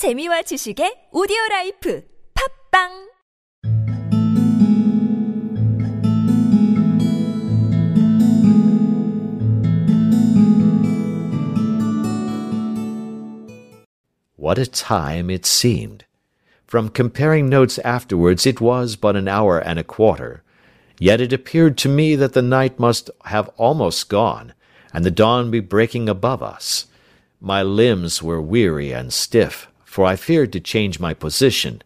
[0.00, 3.10] 재미와 지식의 오디오 라이프 팝빵
[14.36, 16.06] What a time it seemed!
[16.64, 20.42] From comparing notes afterwards it was but an hour and a quarter,
[20.98, 24.54] yet it appeared to me that the night must have almost gone,
[24.94, 26.86] and the dawn be breaking above us.
[27.38, 31.82] My limbs were weary and stiff, for I feared to change my position,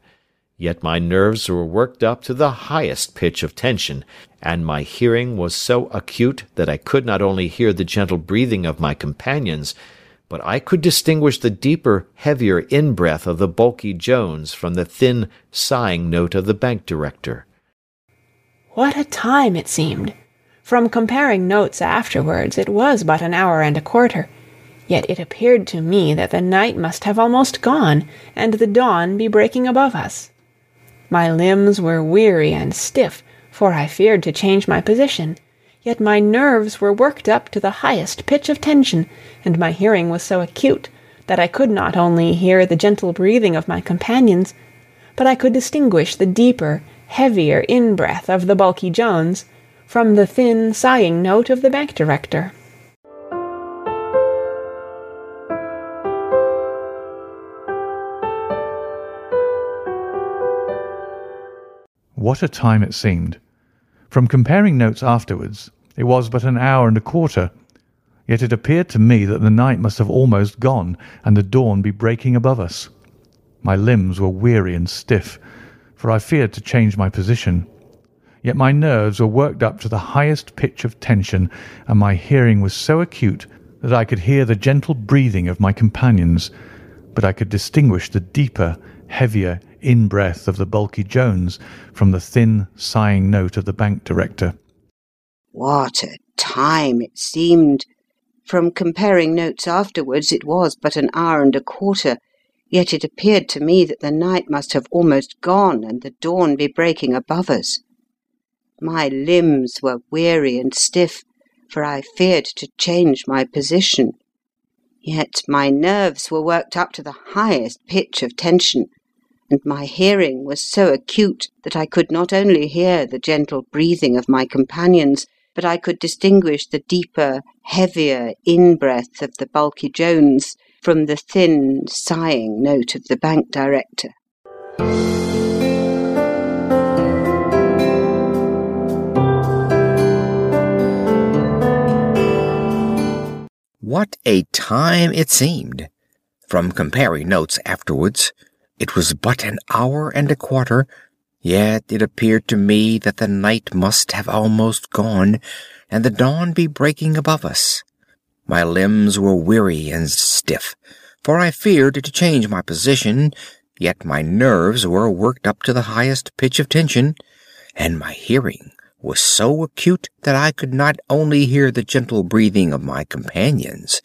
[0.59, 4.05] yet my nerves were worked up to the highest pitch of tension,
[4.43, 8.67] and my hearing was so acute that I could not only hear the gentle breathing
[8.67, 9.75] of my companions,
[10.29, 14.84] but I could distinguish the deeper, heavier in breath of the bulky Jones from the
[14.84, 17.47] thin, sighing note of the bank director.
[18.73, 20.12] What a time it seemed!
[20.62, 24.29] From comparing notes afterwards, it was but an hour and a quarter,
[24.87, 29.16] yet it appeared to me that the night must have almost gone, and the dawn
[29.16, 30.30] be breaking above us.
[31.11, 35.36] My limbs were weary and stiff, for I feared to change my position
[35.84, 39.06] yet my nerves were worked up to the highest pitch of tension,
[39.44, 40.89] and my hearing was so acute
[41.27, 44.55] that I could not only hear the gentle breathing of my companions,
[45.14, 49.44] but I could distinguish the deeper, heavier in breath of the bulky Jones
[49.87, 52.53] from the thin, sighing note of the bank director.
[62.25, 63.39] What a time it seemed!
[64.08, 67.50] From comparing notes afterwards, it was but an hour and a quarter,
[68.27, 71.83] yet it appeared to me that the night must have almost gone and the dawn
[71.83, 72.89] be breaking above us.
[73.62, 75.39] My limbs were weary and stiff,
[75.97, 77.66] for I feared to change my position.
[78.42, 81.50] Yet my nerves were worked up to the highest pitch of tension,
[81.86, 83.47] and my hearing was so acute
[83.83, 86.50] that I could hear the gentle breathing of my companions,
[87.15, 88.77] but I could distinguish the deeper,
[89.07, 91.59] heavier in breath of the bulky Jones
[91.93, 94.55] from the thin, sighing note of the bank director.
[95.53, 97.87] What a time it seemed!
[98.44, 102.19] From comparing notes afterwards, it was but an hour and a quarter,
[102.69, 106.56] yet it appeared to me that the night must have almost gone and the dawn
[106.56, 107.78] be breaking above us.
[108.81, 111.22] My limbs were weary and stiff,
[111.71, 114.12] for I feared to change my position.
[115.06, 118.87] Yet my nerves were worked up to the highest pitch of tension,
[119.50, 124.16] and my hearing was so acute that I could not only hear the gentle breathing
[124.16, 129.91] of my companions, but I could distinguish the deeper, heavier in breath of the bulky
[129.91, 134.14] Jones from the thin, sighing note of the bank director.
[143.94, 145.88] What a time it seemed!
[146.49, 148.32] From comparing notes afterwards,
[148.77, 150.88] it was but an hour and a quarter,
[151.41, 155.38] yet it appeared to me that the night must have almost gone,
[155.88, 157.84] and the dawn be breaking above us.
[158.49, 160.75] My limbs were weary and stiff,
[161.22, 163.32] for I feared to change my position,
[163.78, 167.15] yet my nerves were worked up to the highest pitch of tension,
[167.76, 168.72] and my hearing
[169.04, 174.00] was so acute that I could not only hear the gentle breathing of my companions,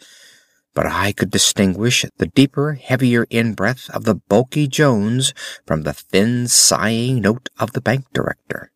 [0.74, 5.34] but I could distinguish the deeper, heavier in breath of the bulky Jones
[5.66, 8.72] from the thin, sighing note of the bank director.